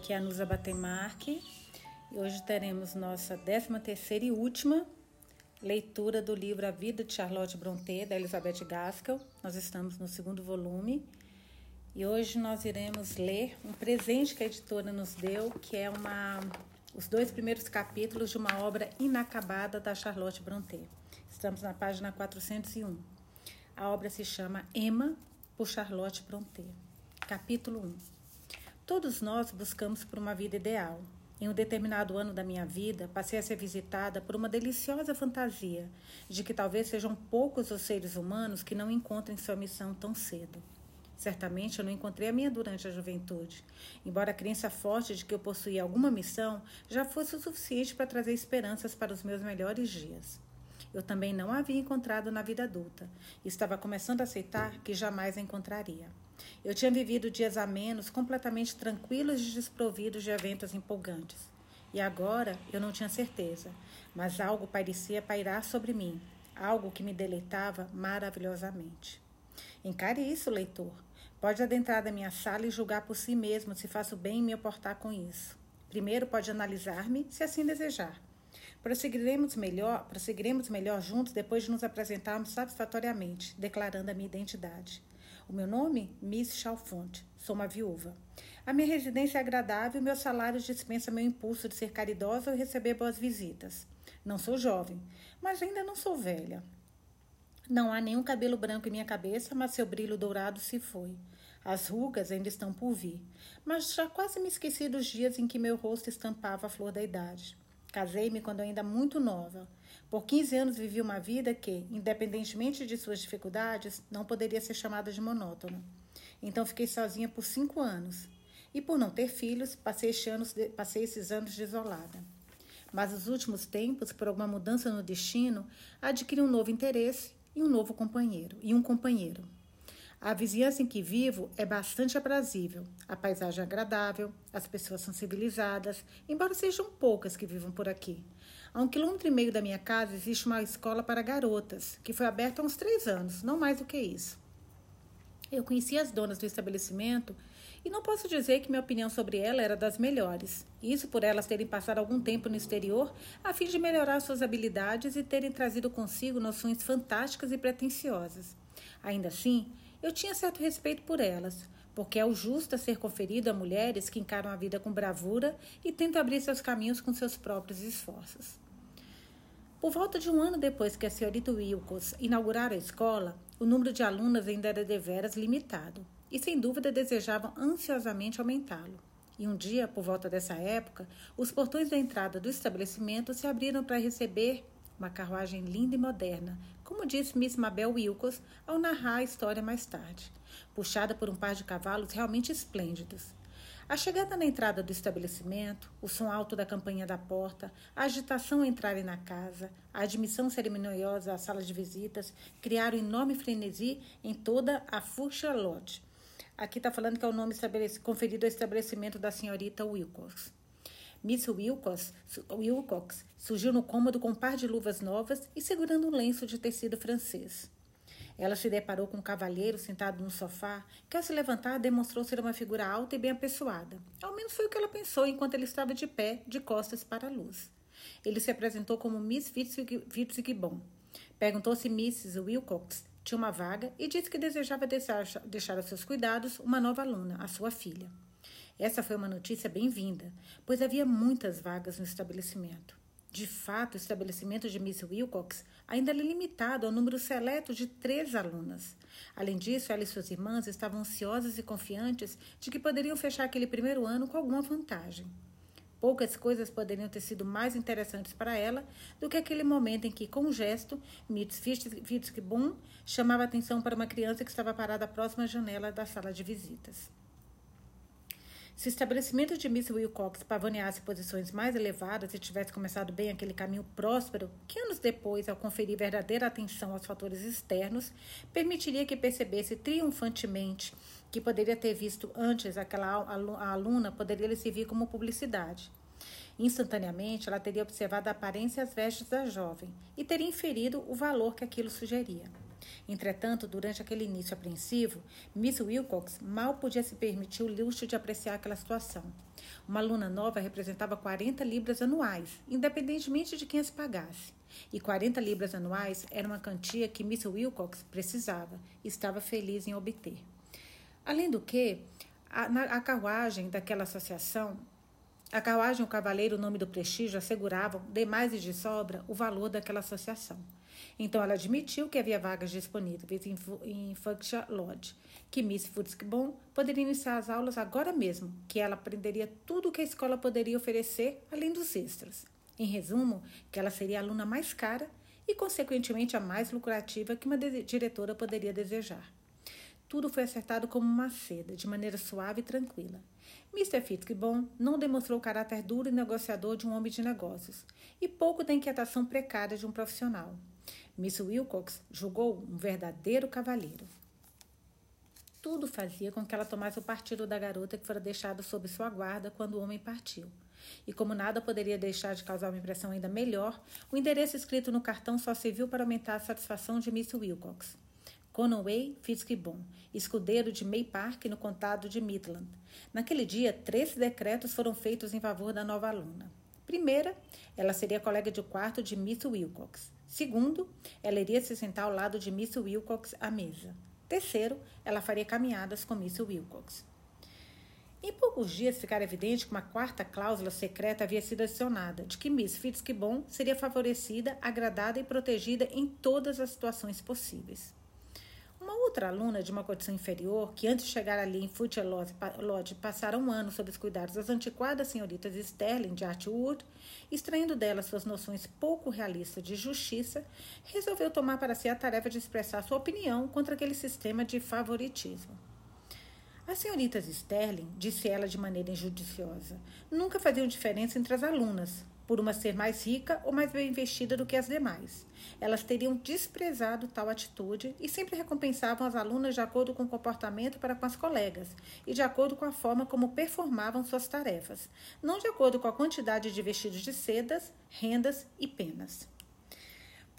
[0.00, 1.42] aqui é a Nusa Batemarque
[2.10, 4.86] e hoje teremos nossa 13 terceira e última
[5.60, 9.20] leitura do livro A Vida de Charlotte Brontë, da Elizabeth Gaskell.
[9.44, 11.04] Nós estamos no segundo volume
[11.94, 16.40] e hoje nós iremos ler um presente que a editora nos deu, que é uma
[16.94, 20.80] os dois primeiros capítulos de uma obra inacabada da Charlotte Brontë.
[21.30, 22.96] Estamos na página 401.
[23.76, 25.14] A obra se chama Emma,
[25.58, 26.64] por Charlotte Brontë.
[27.28, 28.19] Capítulo 1.
[28.90, 31.00] Todos nós buscamos por uma vida ideal.
[31.40, 35.88] Em um determinado ano da minha vida, passei a ser visitada por uma deliciosa fantasia
[36.28, 40.60] de que talvez sejam poucos os seres humanos que não encontrem sua missão tão cedo.
[41.16, 43.64] Certamente eu não encontrei a minha durante a juventude,
[44.04, 48.08] embora a crença forte de que eu possuía alguma missão já fosse o suficiente para
[48.08, 50.40] trazer esperanças para os meus melhores dias.
[50.92, 53.08] Eu também não a havia encontrado na vida adulta
[53.44, 56.08] e estava começando a aceitar que jamais a encontraria.
[56.64, 61.48] Eu tinha vivido dias a menos completamente tranquilos e desprovidos de eventos empolgantes.
[61.92, 63.70] E agora eu não tinha certeza,
[64.14, 66.20] mas algo parecia pairar sobre mim,
[66.54, 69.20] algo que me deleitava maravilhosamente.
[69.84, 70.92] Encare isso, leitor.
[71.40, 74.54] Pode adentrar da minha sala e julgar por si mesmo se faço bem em me
[74.54, 75.58] oportar com isso.
[75.88, 78.20] Primeiro pode analisar-me, se assim desejar.
[78.82, 85.02] Prosseguiremos melhor, prosseguiremos melhor juntos depois de nos apresentarmos satisfatoriamente, declarando a minha identidade.
[85.50, 86.16] O meu nome?
[86.22, 87.26] Miss Chalfont.
[87.36, 88.16] Sou uma viúva.
[88.64, 92.94] A minha residência é agradável meu salário dispensa meu impulso de ser caridosa e receber
[92.94, 93.84] boas visitas.
[94.24, 95.02] Não sou jovem,
[95.42, 96.62] mas ainda não sou velha.
[97.68, 101.18] Não há nenhum cabelo branco em minha cabeça, mas seu brilho dourado se foi.
[101.64, 103.20] As rugas ainda estão por vir,
[103.64, 107.02] mas já quase me esqueci dos dias em que meu rosto estampava a flor da
[107.02, 107.58] idade.
[107.92, 109.66] Casei-me quando ainda muito nova.
[110.10, 115.12] Por 15 anos vivi uma vida que, independentemente de suas dificuldades, não poderia ser chamada
[115.12, 115.80] de monótona.
[116.42, 118.28] Então fiquei sozinha por cinco anos.
[118.74, 122.24] E por não ter filhos, passei, anos, passei esses anos desolada.
[122.92, 125.64] Mas nos últimos tempos, por alguma mudança no destino,
[126.02, 129.44] adquiri um novo interesse e um novo companheiro, e um companheiro.
[130.20, 135.14] A vizinhança em que vivo é bastante aprazível, a paisagem é agradável, as pessoas são
[135.14, 138.22] civilizadas, embora sejam poucas que vivam por aqui.
[138.72, 142.26] A um quilômetro e meio da minha casa existe uma escola para garotas, que foi
[142.26, 144.38] aberta há uns três anos, não mais do que isso.
[145.50, 147.34] Eu conheci as donas do estabelecimento
[147.84, 150.64] e não posso dizer que minha opinião sobre ela era das melhores.
[150.80, 155.16] Isso por elas terem passado algum tempo no exterior a fim de melhorar suas habilidades
[155.16, 158.54] e terem trazido consigo noções fantásticas e pretensiosas.
[159.02, 159.66] Ainda assim,
[160.00, 164.08] eu tinha certo respeito por elas, porque é o justo a ser conferido a mulheres
[164.08, 168.59] que encaram a vida com bravura e tentam abrir seus caminhos com seus próprios esforços.
[169.80, 173.94] Por volta de um ano depois que a senhorita Wilcox inaugurara a escola, o número
[173.94, 179.00] de alunas ainda era deveras limitado, e sem dúvida desejavam ansiosamente aumentá-lo.
[179.38, 183.82] E um dia, por volta dessa época, os portões da entrada do estabelecimento se abriram
[183.82, 184.62] para receber
[184.98, 189.86] uma carruagem linda e moderna, como disse Miss Mabel Wilcox ao narrar a história mais
[189.86, 190.30] tarde,
[190.74, 193.28] puxada por um par de cavalos realmente esplêndidos.
[193.90, 198.60] A chegada na entrada do estabelecimento, o som alto da campainha da porta, a agitação
[198.60, 204.32] ao entrarem na casa, a admissão cerimoniosa à sala de visitas criaram enorme frenesi em
[204.32, 206.04] toda a Furcha Lodge.
[206.56, 207.52] Aqui está falando que é o nome
[208.00, 210.52] conferido ao estabelecimento da senhorita Wilcox.
[211.20, 212.14] Miss Wilcox,
[212.48, 216.58] Wilcox surgiu no cômodo com um par de luvas novas e segurando um lenço de
[216.58, 217.68] tecido francês.
[218.40, 222.40] Ela se deparou com um cavalheiro sentado no sofá, que ao se levantar demonstrou ser
[222.40, 223.98] uma figura alta e bem apessoada.
[224.22, 227.26] Ao menos foi o que ela pensou enquanto ele estava de pé, de costas para
[227.28, 227.70] a luz.
[228.24, 230.80] Ele se apresentou como Miss Fitzgibbon.
[231.38, 232.40] Perguntou se Mrs.
[232.40, 237.02] Wilcox tinha uma vaga e disse que desejava deixar, deixar aos seus cuidados uma nova
[237.02, 238.10] aluna, a sua filha.
[238.78, 240.32] Essa foi uma notícia bem-vinda,
[240.64, 242.99] pois havia muitas vagas no estabelecimento.
[243.30, 248.34] De fato, o estabelecimento de Miss Wilcox ainda era limitado ao número seleto de três
[248.34, 248.96] alunas.
[249.36, 253.68] Além disso, ela e suas irmãs estavam ansiosas e confiantes de que poderiam fechar aquele
[253.68, 255.26] primeiro ano com alguma vantagem.
[256.00, 258.84] Poucas coisas poderiam ter sido mais interessantes para ela
[259.20, 262.74] do que aquele momento em que, com um gesto, Mitz Fitzgibbon
[263.04, 267.10] chamava atenção para uma criança que estava parada próxima à janela da sala de visitas.
[268.80, 273.52] Se o estabelecimento de Miss Wilcox pavoneasse posições mais elevadas e tivesse começado bem aquele
[273.52, 278.10] caminho próspero, que anos depois, ao conferir verdadeira atenção aos fatores externos,
[278.54, 280.94] permitiria que percebesse triunfantemente
[281.30, 283.16] que poderia ter visto antes aquela
[283.70, 285.92] aluna poderia lhe servir como publicidade.
[286.58, 291.14] Instantaneamente, ela teria observado a aparência e as vestes da jovem e teria inferido o
[291.14, 292.44] valor que aquilo sugeria.
[293.08, 295.22] Entretanto, durante aquele início apreensivo,
[295.54, 299.22] Miss Wilcox mal podia se permitir o luxo de apreciar aquela situação.
[299.88, 304.52] Uma aluna nova representava 40 libras anuais, independentemente de quem as pagasse.
[304.92, 309.94] E 40 libras anuais era uma quantia que Miss Wilcox precisava e estava feliz em
[309.94, 310.38] obter.
[311.24, 311.98] Além do que,
[312.48, 314.78] a, na, a carruagem daquela associação,
[315.52, 319.68] a carruagem o cavaleiro, o nome do prestígio, asseguravam, demais e de sobra, o valor
[319.68, 320.56] daquela associação.
[321.18, 324.14] Então ela admitiu que havia vagas disponíveis em, em
[324.68, 325.14] Lodge,
[325.50, 330.00] que Miss Futzkbon poderia iniciar as aulas agora mesmo, que ela aprenderia tudo o que
[330.00, 332.44] a escola poderia oferecer, além dos extras.
[332.78, 335.10] Em resumo, que ela seria a aluna mais cara
[335.46, 339.32] e, consequentemente, a mais lucrativa que uma diretora poderia desejar.
[340.08, 343.20] Tudo foi acertado como uma seda, de maneira suave e tranquila.
[343.72, 344.00] Mr.
[344.00, 347.84] Fitzgibbon não demonstrou o caráter duro e negociador de um homem de negócios,
[348.20, 350.56] e pouco da inquietação precária de um profissional.
[351.20, 354.08] Miss Wilcox julgou um verdadeiro cavalheiro.
[355.60, 359.10] Tudo fazia com que ela tomasse o partido da garota que fora deixada sob sua
[359.10, 360.46] guarda quando o homem partiu.
[361.06, 363.78] E como nada poderia deixar de causar uma impressão ainda melhor,
[364.10, 367.98] o endereço escrito no cartão só serviu para aumentar a satisfação de Miss Wilcox.
[368.50, 369.78] Conway Fitzgibbon,
[370.14, 372.66] escudeiro de May Park, no condado de Midland.
[373.12, 376.50] Naquele dia, três decretos foram feitos em favor da nova aluna.
[376.86, 377.36] Primeira,
[377.76, 380.18] ela seria colega de quarto de Miss Wilcox.
[380.30, 380.88] Segundo,
[381.24, 383.96] ela iria se sentar ao lado de Miss Wilcox à mesa.
[384.28, 387.04] Terceiro, ela faria caminhadas com Miss Wilcox.
[388.22, 392.48] Em poucos dias ficara evidente que uma quarta cláusula secreta havia sido adicionada, de que
[392.48, 397.92] Miss Fitzgibbon seria favorecida, agradada e protegida em todas as situações possíveis.
[398.90, 402.96] Uma outra aluna de uma condição inferior, que antes de chegar ali em Foote Lodge
[402.96, 406.84] passara um ano sob os cuidados das antiquadas senhoritas Sterling de Artwood,
[407.30, 410.44] extraindo dela suas noções pouco realistas de justiça,
[410.86, 415.56] resolveu tomar para si a tarefa de expressar sua opinião contra aquele sistema de favoritismo.
[416.66, 419.78] As senhoritas Sterling, disse ela de maneira injudiciosa,
[420.10, 424.36] nunca faziam diferença entre as alunas, por uma ser mais rica ou mais bem vestida
[424.36, 425.26] do que as demais.
[425.60, 430.78] Elas teriam desprezado tal atitude e sempre recompensavam as alunas de acordo com o comportamento
[430.78, 431.66] para com as colegas
[432.06, 434.88] e de acordo com a forma como performavam suas tarefas,
[435.20, 439.28] não de acordo com a quantidade de vestidos de sedas, rendas e penas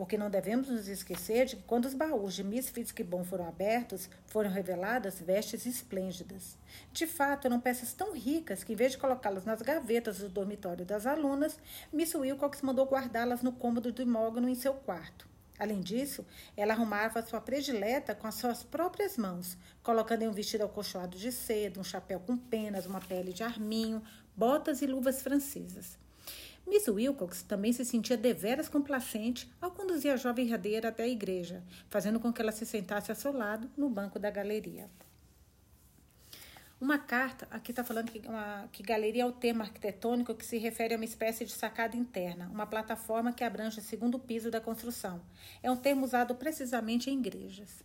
[0.02, 4.10] porque não devemos nos esquecer de que quando os baús de Miss Fitzgibbon foram abertos,
[4.26, 6.58] foram reveladas vestes esplêndidas.
[6.92, 10.84] De fato, eram peças tão ricas que, em vez de colocá-las nas gavetas do dormitório
[10.84, 11.56] das alunas,
[11.94, 15.30] Miss Wilcox mandou guardá-las no cômodo do imóvel em seu quarto.
[15.60, 16.26] Além disso,
[16.58, 21.32] ela arrumava sua predileta com as suas próprias mãos, colocando em um vestido acolchoado de
[21.32, 24.02] seda, um chapéu com penas, uma pele de arminho,
[24.36, 25.96] botas e luvas francesas.
[26.66, 31.64] Miss Wilcox também se sentia deveras complacente ao conduzir a jovem herdeira até a igreja,
[31.90, 34.90] fazendo com que ela se sentasse a seu lado no banco da galeria.
[36.82, 40.58] Uma carta, aqui está falando que, uma, que galeria é o termo arquitetônico que se
[40.58, 44.60] refere a uma espécie de sacada interna, uma plataforma que abrange o segundo piso da
[44.60, 45.22] construção.
[45.62, 47.84] É um termo usado precisamente em igrejas.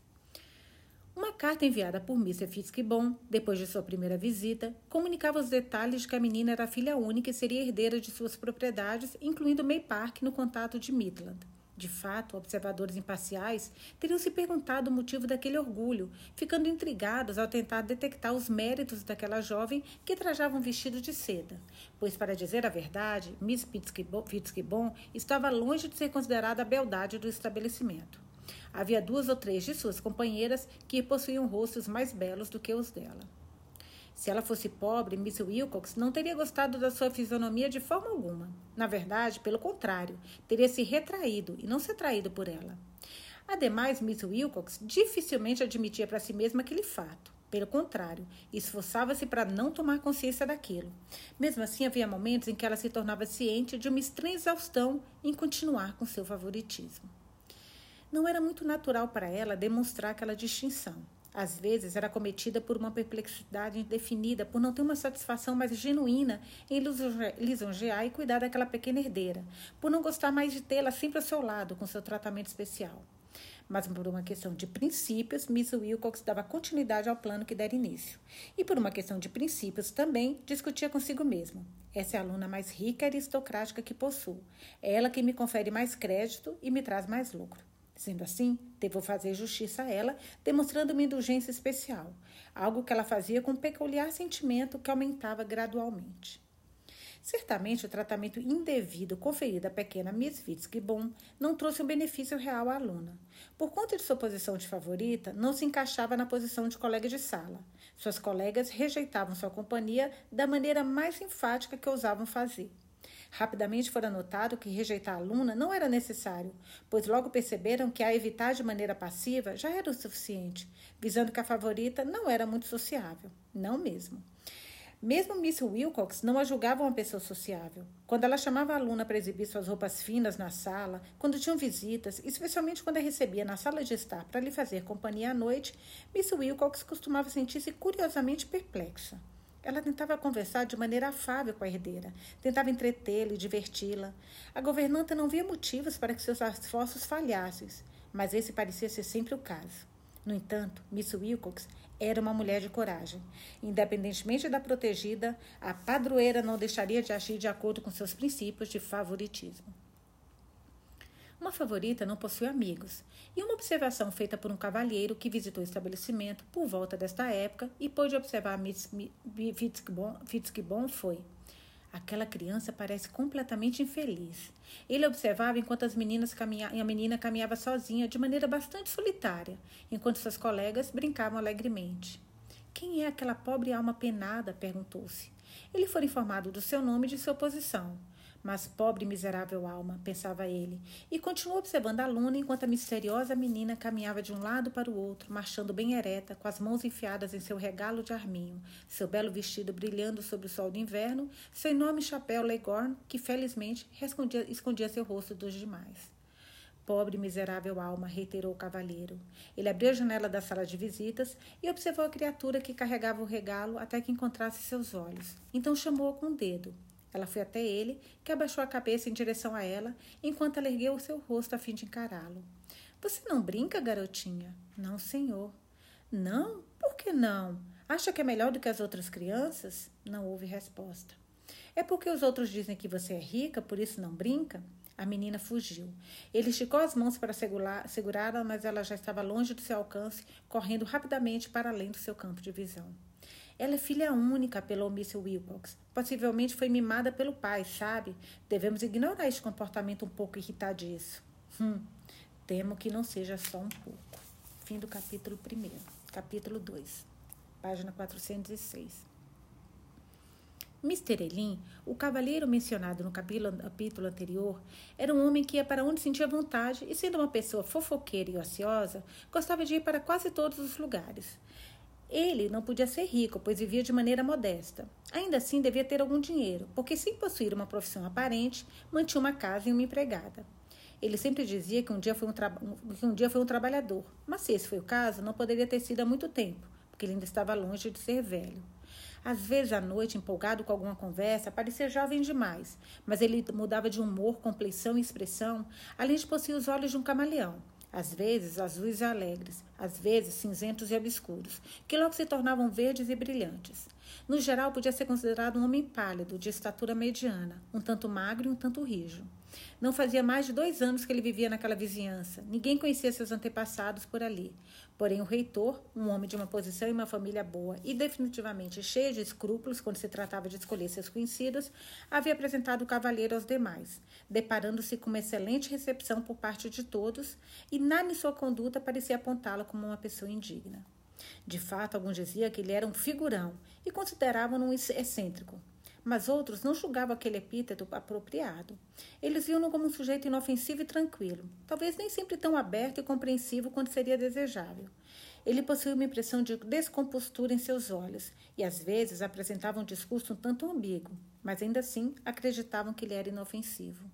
[1.17, 2.47] Uma carta enviada por Mr.
[2.47, 6.95] Fitzgibbon, depois de sua primeira visita, comunicava os detalhes de que a menina era filha
[6.95, 11.39] única e seria herdeira de suas propriedades, incluindo May Park no contato de Midland.
[11.75, 17.81] De fato, observadores imparciais teriam se perguntado o motivo daquele orgulho, ficando intrigados ao tentar
[17.81, 21.59] detectar os méritos daquela jovem que trajava um vestido de seda,
[21.99, 27.27] pois, para dizer a verdade, Miss Fitzgibbon estava longe de ser considerada a beldade do
[27.27, 28.26] estabelecimento.
[28.77, 32.91] Havia duas ou três de suas companheiras que possuíam rostos mais belos do que os
[32.91, 33.21] dela.
[34.15, 38.51] Se ela fosse pobre, Miss Wilcox não teria gostado da sua fisionomia de forma alguma.
[38.77, 42.77] Na verdade, pelo contrário, teria se retraído e não se atraído por ela.
[43.49, 47.33] Ademais, Miss Wilcox dificilmente admitia para si mesma aquele fato.
[47.51, 50.93] Pelo contrário, esforçava-se para não tomar consciência daquilo.
[51.41, 55.33] Mesmo assim, havia momentos em que ela se tornava ciente de uma estranha exaustão em
[55.33, 57.09] continuar com seu favoritismo.
[58.11, 60.95] Não era muito natural para ela demonstrar aquela distinção.
[61.35, 66.41] Às vezes era cometida por uma perplexidade indefinida, por não ter uma satisfação mais genuína
[66.71, 66.81] em
[67.39, 69.45] lisonjear e cuidar daquela pequena herdeira,
[69.79, 73.03] por não gostar mais de tê-la sempre ao seu lado, com seu tratamento especial.
[73.69, 78.19] Mas por uma questão de princípios, Miss Wilcox dava continuidade ao plano que dera início.
[78.57, 81.67] E por uma questão de princípios também discutia consigo mesma.
[81.93, 84.41] Essa é a aluna mais rica e aristocrática que possuo.
[84.81, 87.63] É ela que me confere mais crédito e me traz mais lucro.
[87.97, 92.15] Sendo assim, devo fazer justiça a ela, demonstrando uma indulgência especial,
[92.55, 96.45] algo que ela fazia com um peculiar sentimento que aumentava gradualmente.
[97.23, 101.11] Certamente o tratamento indevido conferido à pequena Miss Fitzgibbon
[101.41, 103.19] não trouxe um benefício real à aluna.
[103.59, 107.19] Por conta de sua posição de favorita, não se encaixava na posição de colega de
[107.19, 107.65] sala.
[107.97, 112.71] Suas colegas rejeitavam sua companhia da maneira mais enfática que ousavam fazer.
[113.31, 116.55] Rapidamente fora notado que rejeitar a aluna não era necessário,
[116.89, 120.69] pois logo perceberam que a evitar de maneira passiva já era o suficiente,
[121.01, 123.31] visando que a favorita não era muito sociável.
[123.55, 124.23] Não mesmo.
[125.03, 127.85] Mesmo Miss Wilcox não a julgava uma pessoa sociável.
[128.07, 132.21] Quando ela chamava a aluna para exibir suas roupas finas na sala, quando tinham visitas,
[132.25, 135.75] especialmente quando a recebia na sala de estar para lhe fazer companhia à noite,
[136.15, 139.21] Miss Wilcox costumava sentir-se curiosamente perplexa.
[139.67, 144.15] Ela tentava conversar de maneira afável com a herdeira, tentava entretê-la e diverti-la.
[144.55, 147.67] A governanta não via motivos para que seus esforços falhassem,
[148.13, 149.85] mas esse parecia ser sempre o caso.
[150.25, 151.69] No entanto, Miss Wilcox
[151.99, 153.21] era uma mulher de coragem.
[153.61, 158.79] Independentemente da protegida, a padroeira não deixaria de agir de acordo com seus princípios de
[158.79, 159.67] favoritismo.
[161.41, 163.05] Uma favorita não possui amigos,
[163.37, 167.71] e uma observação feita por um cavalheiro que visitou o estabelecimento por volta desta época
[167.79, 168.91] e pôde observar Miss
[170.25, 171.21] Fitzgibbon foi:
[171.93, 174.53] Aquela criança parece completamente infeliz.
[174.89, 176.69] Ele observava enquanto as meninas caminha...
[176.69, 179.59] a menina caminhava sozinha, de maneira bastante solitária,
[179.91, 182.21] enquanto seus colegas brincavam alegremente.
[182.75, 184.53] Quem é aquela pobre alma penada?
[184.53, 185.33] perguntou-se.
[185.73, 187.97] Ele foi informado do seu nome e de sua posição.
[188.47, 193.35] Mas pobre e miserável alma, pensava ele, e continuou observando a Luna enquanto a misteriosa
[193.35, 197.35] menina caminhava de um lado para o outro, marchando bem ereta, com as mãos enfiadas
[197.35, 201.73] em seu regalo de arminho, seu belo vestido brilhando sob o sol do inverno, seu
[201.73, 206.13] enorme chapéu Leghorn, que felizmente escondia, escondia seu rosto dos demais.
[206.87, 209.19] Pobre miserável alma, reiterou o cavalheiro.
[209.57, 213.27] Ele abriu a janela da sala de visitas e observou a criatura que carregava o
[213.27, 215.35] regalo até que encontrasse seus olhos.
[215.53, 216.73] Então chamou-a com o dedo.
[217.13, 220.95] Ela foi até ele, que abaixou a cabeça em direção a ela, enquanto ela ergueu
[220.95, 222.45] o seu rosto a fim de encará-lo.
[223.01, 224.55] Você não brinca, garotinha?
[224.77, 225.53] Não, senhor.
[226.11, 226.63] Não?
[226.79, 227.61] Por que não?
[227.89, 229.91] Acha que é melhor do que as outras crianças?
[230.05, 231.15] Não houve resposta.
[231.75, 234.63] É porque os outros dizem que você é rica, por isso não brinca?
[234.99, 235.93] A menina fugiu.
[236.33, 240.85] Ele esticou as mãos para segurá-la, mas ela já estava longe do seu alcance, correndo
[240.87, 242.93] rapidamente para além do seu campo de visão.
[243.59, 245.79] Ela é filha única, apelou Miss Wilcox.
[245.95, 248.15] Possivelmente foi mimada pelo pai, sabe?
[248.49, 251.23] Devemos ignorar este comportamento um pouco irritadiço.
[251.59, 251.81] Hum,
[252.47, 254.21] temo que não seja só um pouco.
[254.65, 255.71] Fim do capítulo 1.
[256.13, 257.07] Capítulo 2.
[257.63, 259.07] Página 406.
[260.85, 261.25] Mr.
[261.25, 264.61] Elin, o cavalheiro mencionado no capítulo anterior,
[264.97, 268.37] era um homem que ia para onde sentia vontade e, sendo uma pessoa fofoqueira e
[268.37, 271.39] ociosa, gostava de ir para quase todos os lugares.
[272.09, 274.89] Ele não podia ser rico, pois vivia de maneira modesta.
[275.13, 279.69] Ainda assim, devia ter algum dinheiro, porque, sem possuir uma profissão aparente, mantinha uma casa
[279.69, 280.47] e uma empregada.
[281.03, 284.43] Ele sempre dizia que um dia foi um, que um, dia foi um trabalhador, mas
[284.43, 287.25] se esse foi o caso, não poderia ter sido há muito tempo, porque ele ainda
[287.25, 288.63] estava longe de ser velho.
[289.25, 294.01] Às vezes, à noite, empolgado com alguma conversa, parecia jovem demais, mas ele mudava de
[294.01, 295.67] humor, compleição e expressão,
[295.99, 297.57] além de possuir os olhos de um camaleão
[297.93, 303.09] às vezes azuis e alegres, às vezes cinzentos e obscuros, que logo se tornavam verdes
[303.09, 303.89] e brilhantes.
[304.29, 308.53] No geral, podia ser considerado um homem pálido, de estatura mediana, um tanto magro e
[308.53, 309.23] um tanto rijo.
[309.81, 312.43] Não fazia mais de dois anos que ele vivia naquela vizinhança.
[312.49, 314.55] Ninguém conhecia seus antepassados por ali.
[314.97, 319.13] Porém, o reitor, um homem de uma posição e uma família boa e definitivamente cheio
[319.13, 321.71] de escrúpulos quando se tratava de escolher seus conhecidos,
[322.11, 327.37] havia apresentado o cavalheiro aos demais, deparando-se com uma excelente recepção por parte de todos,
[327.71, 330.85] e nada em sua conduta parecia apontá-lo como uma pessoa indigna.
[331.47, 335.61] De fato, alguns diziam que ele era um figurão e consideravam-no excêntrico,
[336.07, 338.79] mas outros não julgavam aquele epíteto apropriado.
[339.21, 343.73] Eles viam-no como um sujeito inofensivo e tranquilo, talvez nem sempre tão aberto e compreensivo
[343.73, 344.89] quanto seria desejável.
[345.45, 350.33] Ele possuía uma impressão de descompostura em seus olhos e às vezes apresentava um discurso
[350.33, 354.09] um tanto ambíguo, mas ainda assim acreditavam que ele era inofensivo.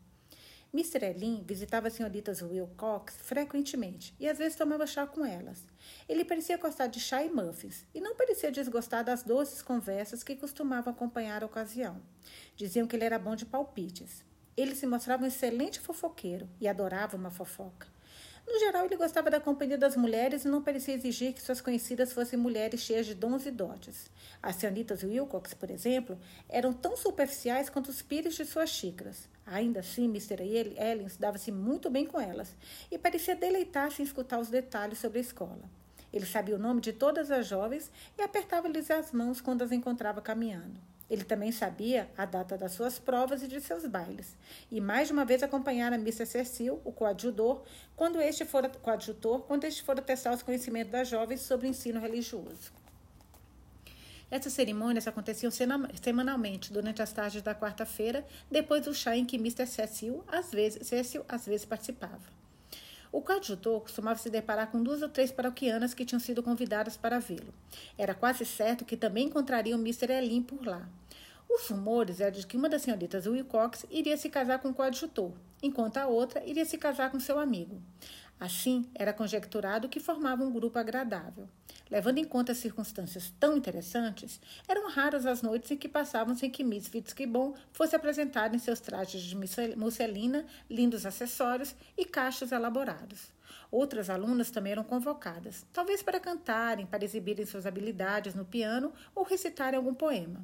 [0.75, 1.05] Mr.
[1.05, 5.67] Elin visitava as senhoritas Wilcox frequentemente e às vezes tomava chá com elas.
[6.09, 10.35] Ele parecia gostar de chá e muffins e não parecia desgostar das doces conversas que
[10.35, 12.01] costumavam acompanhar a ocasião.
[12.57, 14.25] Diziam que ele era bom de palpites.
[14.57, 17.92] Ele se mostrava um excelente fofoqueiro e adorava uma fofoca.
[18.47, 22.13] No geral, ele gostava da companhia das mulheres e não parecia exigir que suas conhecidas
[22.13, 24.11] fossem mulheres cheias de dons e dotes.
[24.43, 26.19] As senhoritas Wilcox, por exemplo,
[26.49, 29.29] eram tão superficiais quanto os pires de suas xícaras.
[29.47, 30.43] Ainda assim, Mr.
[30.77, 32.55] Ellens dava-se muito bem com elas
[32.91, 35.71] e parecia deleitar-se em escutar os detalhes sobre a escola.
[36.13, 40.21] Ele sabia o nome de todas as jovens e apertava-lhes as mãos quando as encontrava
[40.21, 40.92] caminhando.
[41.13, 44.35] Ele também sabia a data das suas provas e de seus bailes.
[44.71, 46.25] E mais de uma vez acompanhara Mr.
[46.25, 47.63] Cecil, o coadjutor,
[47.95, 52.01] quando este fora coadjutor, quando este fora testar os conhecimentos das jovens sobre o ensino
[52.01, 52.73] religioso.
[54.31, 55.53] Essas cerimônias aconteciam
[56.01, 59.67] semanalmente, durante as tardes da quarta-feira, depois do chá em que Mr.
[59.67, 62.23] Cecil às vezes, Cecil, às vezes participava.
[63.13, 67.19] O coadjutor costumava se deparar com duas ou três paroquianas que tinham sido convidadas para
[67.19, 67.53] vê-lo.
[67.99, 70.11] Era quase certo que também encontraria o Mr.
[70.11, 70.89] Elin por lá.
[71.55, 75.33] Os rumores eram de que uma das senhoritas Wilcox iria se casar com o coadjutor,
[75.63, 77.79] enquanto a outra iria se casar com seu amigo.
[78.41, 81.47] Assim, era conjecturado que formava um grupo agradável.
[81.91, 86.51] Levando em conta as circunstâncias tão interessantes, eram raras as noites em que passavam sem
[86.51, 89.37] que Miss Fitzgibbon fosse apresentada em seus trajes de
[89.77, 93.31] musselina, lindos acessórios e cachos elaborados.
[93.71, 99.23] Outras alunas também eram convocadas, talvez para cantarem, para exibirem suas habilidades no piano ou
[99.23, 100.43] recitarem algum poema.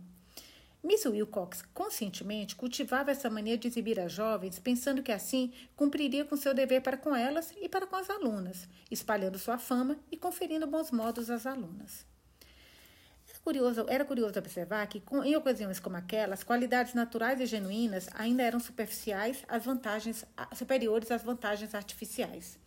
[0.88, 6.34] Miss Wilcox conscientemente cultivava essa mania de exibir as jovens, pensando que assim cumpriria com
[6.34, 10.66] seu dever para com elas e para com as alunas, espalhando sua fama e conferindo
[10.66, 12.06] bons modos às alunas.
[13.28, 18.08] Era curioso, era curioso observar que, em ocasiões como aquela, as qualidades naturais e genuínas
[18.14, 20.24] ainda eram superficiais às vantagens,
[20.56, 22.58] superiores às vantagens artificiais.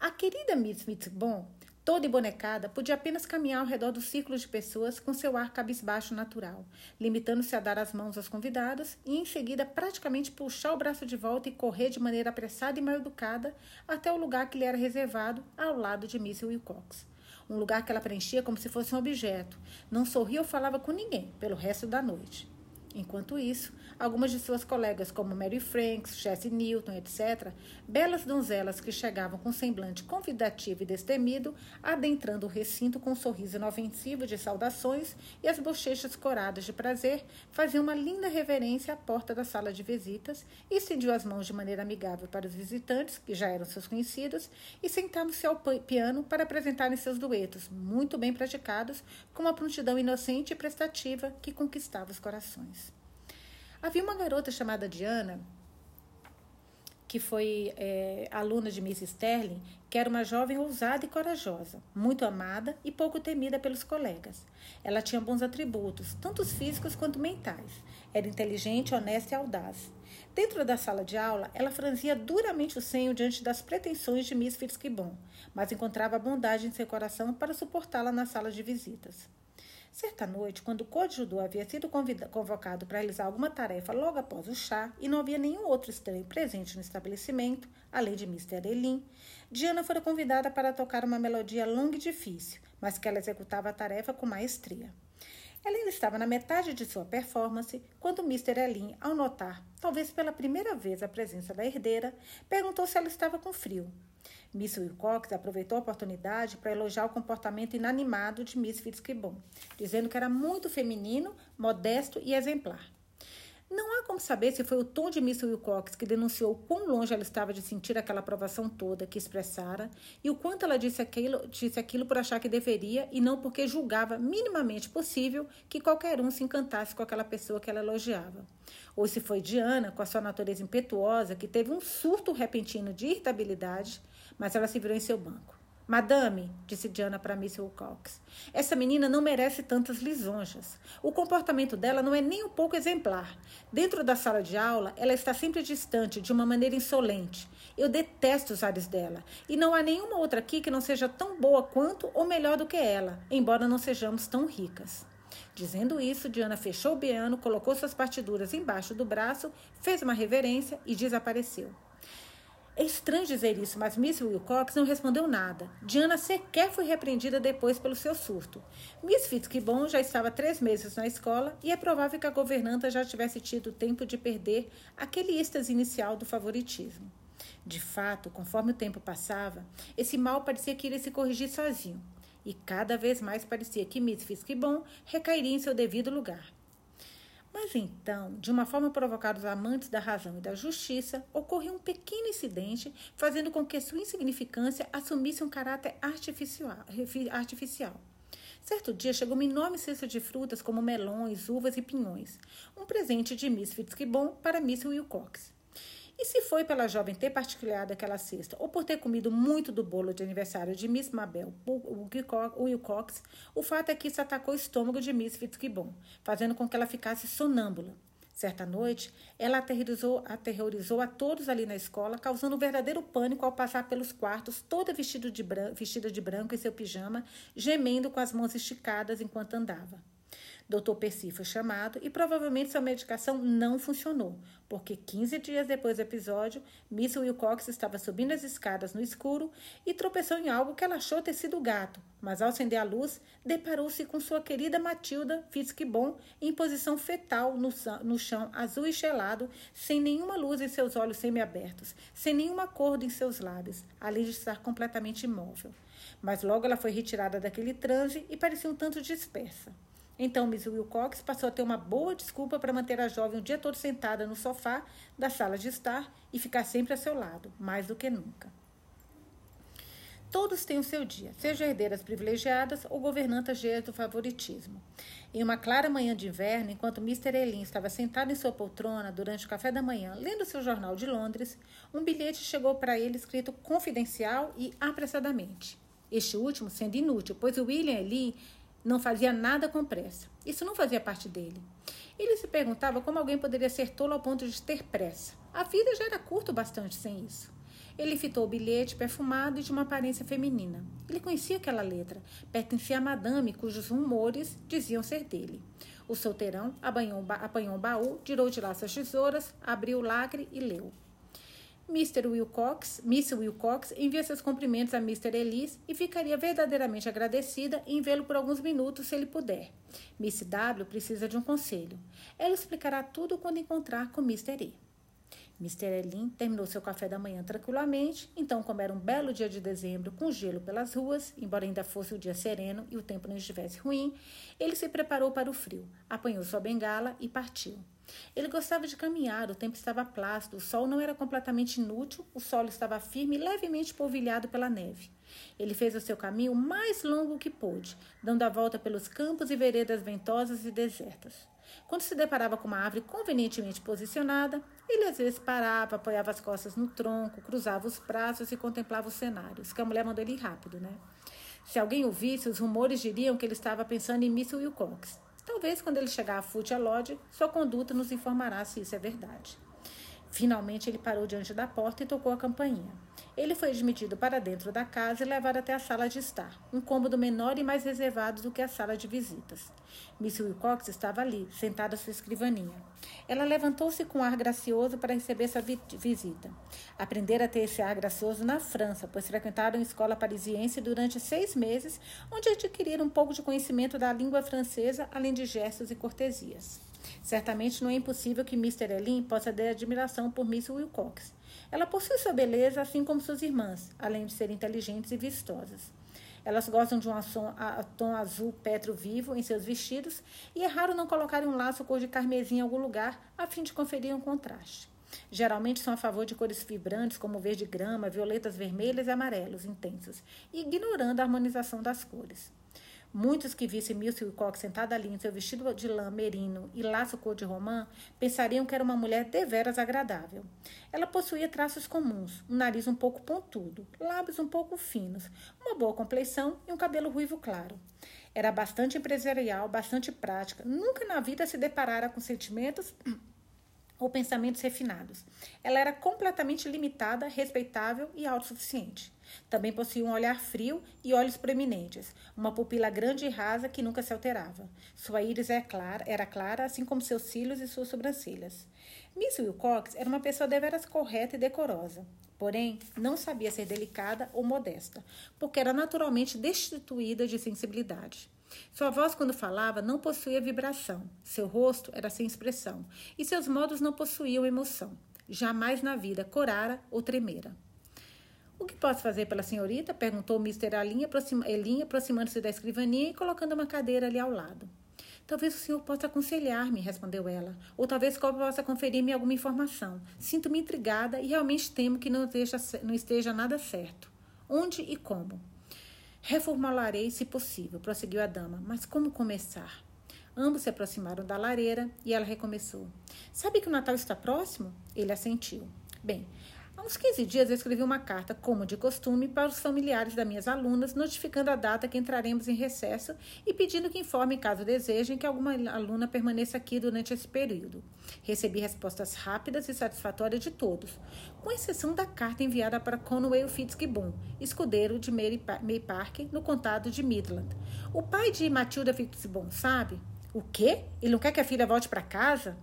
[0.00, 1.48] A querida Miss Fitzbon
[1.84, 6.14] Toda embonecada, podia apenas caminhar ao redor do círculo de pessoas com seu ar cabisbaixo
[6.14, 6.64] natural,
[7.00, 11.16] limitando-se a dar as mãos aos convidados e, em seguida, praticamente puxar o braço de
[11.16, 13.52] volta e correr de maneira apressada e mal educada
[13.88, 17.04] até o lugar que lhe era reservado, ao lado de Miss Wilcox.
[17.50, 19.58] Um lugar que ela preenchia como se fosse um objeto.
[19.90, 22.48] Não sorria ou falava com ninguém pelo resto da noite.
[22.94, 27.52] Enquanto isso, algumas de suas colegas, como Mary Franks, Jessie Newton, etc.,
[27.88, 33.56] belas donzelas que chegavam com semblante convidativo e destemido, adentrando o recinto com um sorriso
[33.56, 39.34] inofensivo de saudações e as bochechas coradas de prazer, faziam uma linda reverência à porta
[39.34, 43.48] da sala de visitas estendiam as mãos de maneira amigável para os visitantes, que já
[43.48, 44.50] eram seus conhecidos,
[44.82, 50.52] e sentavam-se ao piano para apresentarem seus duetos, muito bem praticados, com uma prontidão inocente
[50.52, 52.81] e prestativa que conquistava os corações.
[53.82, 55.40] Havia uma garota chamada Diana,
[57.08, 62.24] que foi é, aluna de Miss Sterling, que era uma jovem ousada e corajosa, muito
[62.24, 64.46] amada e pouco temida pelos colegas.
[64.84, 67.72] Ela tinha bons atributos, tanto físicos quanto mentais.
[68.14, 69.90] Era inteligente, honesta e audaz.
[70.32, 74.54] Dentro da sala de aula, ela franzia duramente o senho diante das pretensões de Miss
[74.54, 75.12] Fitzgibbon,
[75.52, 79.28] mas encontrava bondade em seu coração para suportá-la na sala de visitas.
[79.92, 81.86] Certa noite, quando o coadjudor havia sido
[82.30, 86.24] convocado para realizar alguma tarefa logo após o chá e não havia nenhum outro estranho
[86.24, 88.66] presente no estabelecimento, além de Mr.
[88.66, 89.04] Elin,
[89.50, 93.72] Diana fora convidada para tocar uma melodia longa e difícil, mas que ela executava a
[93.72, 94.90] tarefa com maestria.
[95.62, 98.58] Ela ainda estava na metade de sua performance quando Mr.
[98.58, 102.14] Elin, ao notar, talvez pela primeira vez, a presença da herdeira,
[102.48, 103.92] perguntou se ela estava com frio.
[104.54, 109.34] Miss Wilcox aproveitou a oportunidade para elogiar o comportamento inanimado de Miss Fitzgibbon,
[109.78, 112.92] dizendo que era muito feminino, modesto e exemplar.
[113.70, 117.14] Não há como saber se foi o tom de Miss Wilcox que denunciou quão longe
[117.14, 119.90] ela estava de sentir aquela aprovação toda que expressara
[120.22, 123.66] e o quanto ela disse aquilo, disse aquilo por achar que deveria e não porque
[123.66, 128.46] julgava minimamente possível que qualquer um se encantasse com aquela pessoa que ela elogiava.
[128.94, 133.06] Ou se foi Diana, com a sua natureza impetuosa, que teve um surto repentino de
[133.06, 134.02] irritabilidade
[134.42, 135.56] mas ela se virou em seu banco.
[135.86, 138.20] Madame, disse Diana para Miss Wilcox,
[138.52, 140.80] essa menina não merece tantas lisonjas.
[141.00, 143.38] O comportamento dela não é nem um pouco exemplar.
[143.72, 147.48] Dentro da sala de aula, ela está sempre distante, de uma maneira insolente.
[147.78, 149.22] Eu detesto os ares dela.
[149.48, 152.66] E não há nenhuma outra aqui que não seja tão boa quanto ou melhor do
[152.66, 155.06] que ela, embora não sejamos tão ricas.
[155.54, 160.80] Dizendo isso, Diana fechou o piano, colocou suas partiduras embaixo do braço, fez uma reverência
[160.84, 161.72] e desapareceu.
[162.74, 165.68] É estranho dizer isso, mas Miss Wilcox não respondeu nada.
[165.82, 168.62] Diana sequer foi repreendida depois pelo seu surto.
[169.02, 173.04] Miss Fitzgibbon já estava três meses na escola e é provável que a governanta já
[173.04, 177.12] tivesse tido tempo de perder aquele êxtase inicial do favoritismo.
[177.66, 182.02] De fato, conforme o tempo passava, esse mal parecia que iria se corrigir sozinho,
[182.44, 186.52] e cada vez mais parecia que Miss Fitzgibbon recairia em seu devido lugar.
[187.52, 191.78] Mas então, de uma forma provocada os amantes da razão e da justiça, ocorreu um
[191.78, 196.78] pequeno incidente, fazendo com que sua insignificância assumisse um caráter artificial.
[198.62, 202.38] Certo dia chegou uma enorme cesta de frutas como melões, uvas e pinhões,
[202.76, 205.51] um presente de Miss Fitzgibbon para Miss Wilcox.
[206.22, 209.82] E se foi pela jovem ter partilhado aquela cesta, ou por ter comido muito do
[209.82, 215.00] bolo de aniversário de Miss Mabel Wilcox, o fato é que isso atacou o estômago
[215.00, 217.96] de Miss Fitzgibbon, fazendo com que ela ficasse sonâmbula.
[218.32, 223.50] Certa noite, ela aterrorizou, aterrorizou a todos ali na escola, causando um verdadeiro pânico ao
[223.50, 227.24] passar pelos quartos, toda vestida de, branco, vestida de branco em seu pijama,
[227.56, 230.00] gemendo com as mãos esticadas enquanto andava.
[230.80, 230.94] Dr.
[230.94, 236.62] Percy foi chamado e provavelmente sua medicação não funcionou, porque 15 dias depois do episódio,
[236.90, 239.52] Miss Wilcox estava subindo as escadas no escuro
[239.84, 243.20] e tropeçou em algo que ela achou ter sido gato, mas ao acender a luz,
[243.44, 247.68] deparou-se com sua querida Matilda Fitzgibbon em posição fetal no,
[248.02, 253.02] no chão azul e gelado, sem nenhuma luz em seus olhos semiabertos, sem nenhuma cor
[253.02, 255.74] em seus lábios, além de estar completamente imóvel.
[256.22, 259.70] Mas logo ela foi retirada daquele transe e parecia um tanto dispersa.
[260.18, 263.58] Então, Miss Wilcox passou a ter uma boa desculpa para manter a jovem o dia
[263.58, 264.84] todo sentada no sofá
[265.18, 268.50] da sala de estar e ficar sempre a seu lado, mais do que nunca.
[270.32, 274.80] Todos têm o seu dia, seja herdeiras privilegiadas ou governantas cheias do favoritismo.
[275.34, 277.36] Em uma clara manhã de inverno, enquanto Mr.
[277.36, 281.04] Elin estava sentado em sua poltrona durante o café da manhã, lendo seu jornal de
[281.04, 281.58] Londres,
[281.92, 285.78] um bilhete chegou para ele escrito confidencial e apressadamente.
[286.10, 288.34] Este último sendo inútil, pois William Elin
[288.84, 290.26] não fazia nada com pressa.
[290.44, 291.62] Isso não fazia parte dele.
[292.18, 295.34] Ele se perguntava como alguém poderia ser tolo ao ponto de ter pressa.
[295.52, 297.50] A vida já era curta o bastante sem isso.
[297.98, 300.84] Ele fitou o bilhete perfumado e de uma aparência feminina.
[301.08, 302.22] Ele conhecia aquela letra.
[302.50, 305.60] Pertencia a madame cujos rumores diziam ser dele.
[306.08, 310.92] O solteirão apanhou um baú, tirou de lá suas tesouras, abriu o lacre e leu.
[311.92, 312.26] Mr.
[312.26, 315.36] Wilcox, Miss Wilcox envia seus cumprimentos a Mr.
[315.36, 319.70] Ellis e ficaria verdadeiramente agradecida em vê-lo por alguns minutos se ele puder.
[320.18, 321.98] Miss W precisa de um conselho.
[322.38, 324.56] Ela explicará tudo quando encontrar com Mr.
[324.58, 324.74] E.
[325.60, 325.84] Mr.
[325.84, 330.10] Elin terminou seu café da manhã tranquilamente, então, como era um belo dia de dezembro,
[330.12, 333.78] com gelo pelas ruas, embora ainda fosse o dia sereno e o tempo não estivesse
[333.78, 334.14] ruim,
[334.58, 337.78] ele se preparou para o frio, apanhou sua bengala e partiu.
[338.34, 342.40] Ele gostava de caminhar, o tempo estava plácido, o sol não era completamente inútil, o
[342.40, 345.10] solo estava firme e levemente polvilhado pela neve.
[345.58, 349.56] Ele fez o seu caminho mais longo que pôde, dando a volta pelos campos e
[349.56, 351.46] veredas ventosas e desertas.
[351.88, 356.76] Quando se deparava com uma árvore convenientemente posicionada, ele às vezes parava, apoiava as costas
[356.76, 360.40] no tronco, cruzava os braços e contemplava os cenários, que a mulher mandou ele ir
[360.40, 360.92] rápido, né?
[361.64, 365.18] Se alguém o visse, os rumores diriam que ele estava pensando em Miss Wilcox.
[365.44, 369.58] Talvez quando ele chegar a Fute Lodge, sua conduta nos informará se isso é verdade.
[370.32, 372.90] Finalmente ele parou diante da porta e tocou a campainha.
[373.36, 376.80] Ele foi admitido para dentro da casa e levado até a sala de estar, um
[376.80, 379.70] cômodo menor e mais reservado do que a sala de visitas.
[380.18, 382.72] Miss Wilcox estava ali, sentada à sua escrivaninha.
[383.28, 386.50] Ela levantou-se com ar gracioso para receber sua vi visita.
[386.98, 391.54] Aprendera a ter esse ar gracioso na França, pois frequentaram a escola parisiense durante seis
[391.54, 396.80] meses, onde adquiriram um pouco de conhecimento da língua francesa, além de gestos e cortesias.
[397.22, 398.92] Certamente não é impossível que Mr.
[398.92, 401.32] Elin possa ter admiração por Miss Wilcox.
[401.70, 405.90] Ela possui sua beleza, assim como suas irmãs, além de serem inteligentes e vistosas.
[406.44, 407.12] Elas gostam de um
[407.96, 410.22] tom azul petro vivo em seus vestidos
[410.54, 413.62] e é raro não colocarem um laço cor de carmesim em algum lugar a fim
[413.62, 414.90] de conferir um contraste.
[415.30, 420.22] Geralmente são a favor de cores vibrantes como verde grama, violetas vermelhas e amarelos intensos,
[420.52, 422.50] ignorando a harmonização das cores.
[423.14, 427.18] Muitos que vissem Milce Wilcox sentada ali em seu vestido de lã merino e laço
[427.18, 427.86] cor de romã
[428.18, 430.42] pensariam que era uma mulher deveras agradável.
[430.90, 435.28] Ela possuía traços comuns, um nariz um pouco pontudo, lábios um pouco finos,
[435.60, 437.78] uma boa compleição e um cabelo ruivo claro.
[438.34, 442.94] Era bastante empresarial, bastante prática, nunca na vida se deparara com sentimentos
[443.98, 445.24] ou pensamentos refinados.
[445.62, 449.12] Ela era completamente limitada, respeitável e autossuficiente.
[449.48, 454.02] Também possuía um olhar frio e olhos preeminentes, uma pupila grande e rasa que nunca
[454.02, 454.68] se alterava.
[454.94, 458.66] Sua íris era é clara, era clara, assim como seus cílios e suas sobrancelhas.
[459.14, 462.06] Miss Wilcox era uma pessoa deveras correta e decorosa,
[462.38, 465.04] porém não sabia ser delicada ou modesta,
[465.38, 468.30] porque era naturalmente destituída de sensibilidade.
[468.72, 472.84] Sua voz, quando falava, não possuía vibração, seu rosto era sem expressão,
[473.18, 474.96] e seus modos não possuíam emoção.
[475.28, 477.56] Jamais na vida corara ou tremera.
[478.58, 479.92] O que posso fazer pela senhorita?
[479.92, 480.76] perguntou Mr.
[480.76, 481.44] Alinha, aproxima,
[481.82, 484.68] aproximando-se da escrivaninha e colocando uma cadeira ali ao lado.
[485.26, 487.56] Talvez o senhor possa aconselhar-me, respondeu ela.
[487.76, 490.00] Ou talvez possa conferir-me alguma informação.
[490.18, 494.10] Sinto-me intrigada e realmente temo que não esteja, não esteja nada certo.
[494.48, 495.40] Onde e como?
[496.22, 498.62] Reformularei, se possível, prosseguiu a dama.
[498.64, 499.82] Mas como começar?
[500.36, 502.88] Ambos se aproximaram da lareira e ela recomeçou.
[503.32, 504.72] Sabe que o Natal está próximo?
[504.94, 505.68] Ele assentiu.
[506.02, 506.26] Bem,
[506.82, 510.26] Há uns 15 dias eu escrevi uma carta, como de costume, para os familiares das
[510.26, 513.14] minhas alunas, notificando a data que entraremos em recesso
[513.46, 517.84] e pedindo que informem, caso desejem, que alguma aluna permaneça aqui durante esse período.
[518.24, 520.98] Recebi respostas rápidas e satisfatórias de todos,
[521.40, 525.38] com exceção da carta enviada para Conway Fitzgibbon, escudeiro de May
[525.86, 527.46] Park, no condado de Midland.
[527.94, 530.00] O pai de Matilda Fitzgibbon, sabe?
[530.34, 530.80] O quê?
[531.00, 532.56] Ele não quer que a filha volte para casa?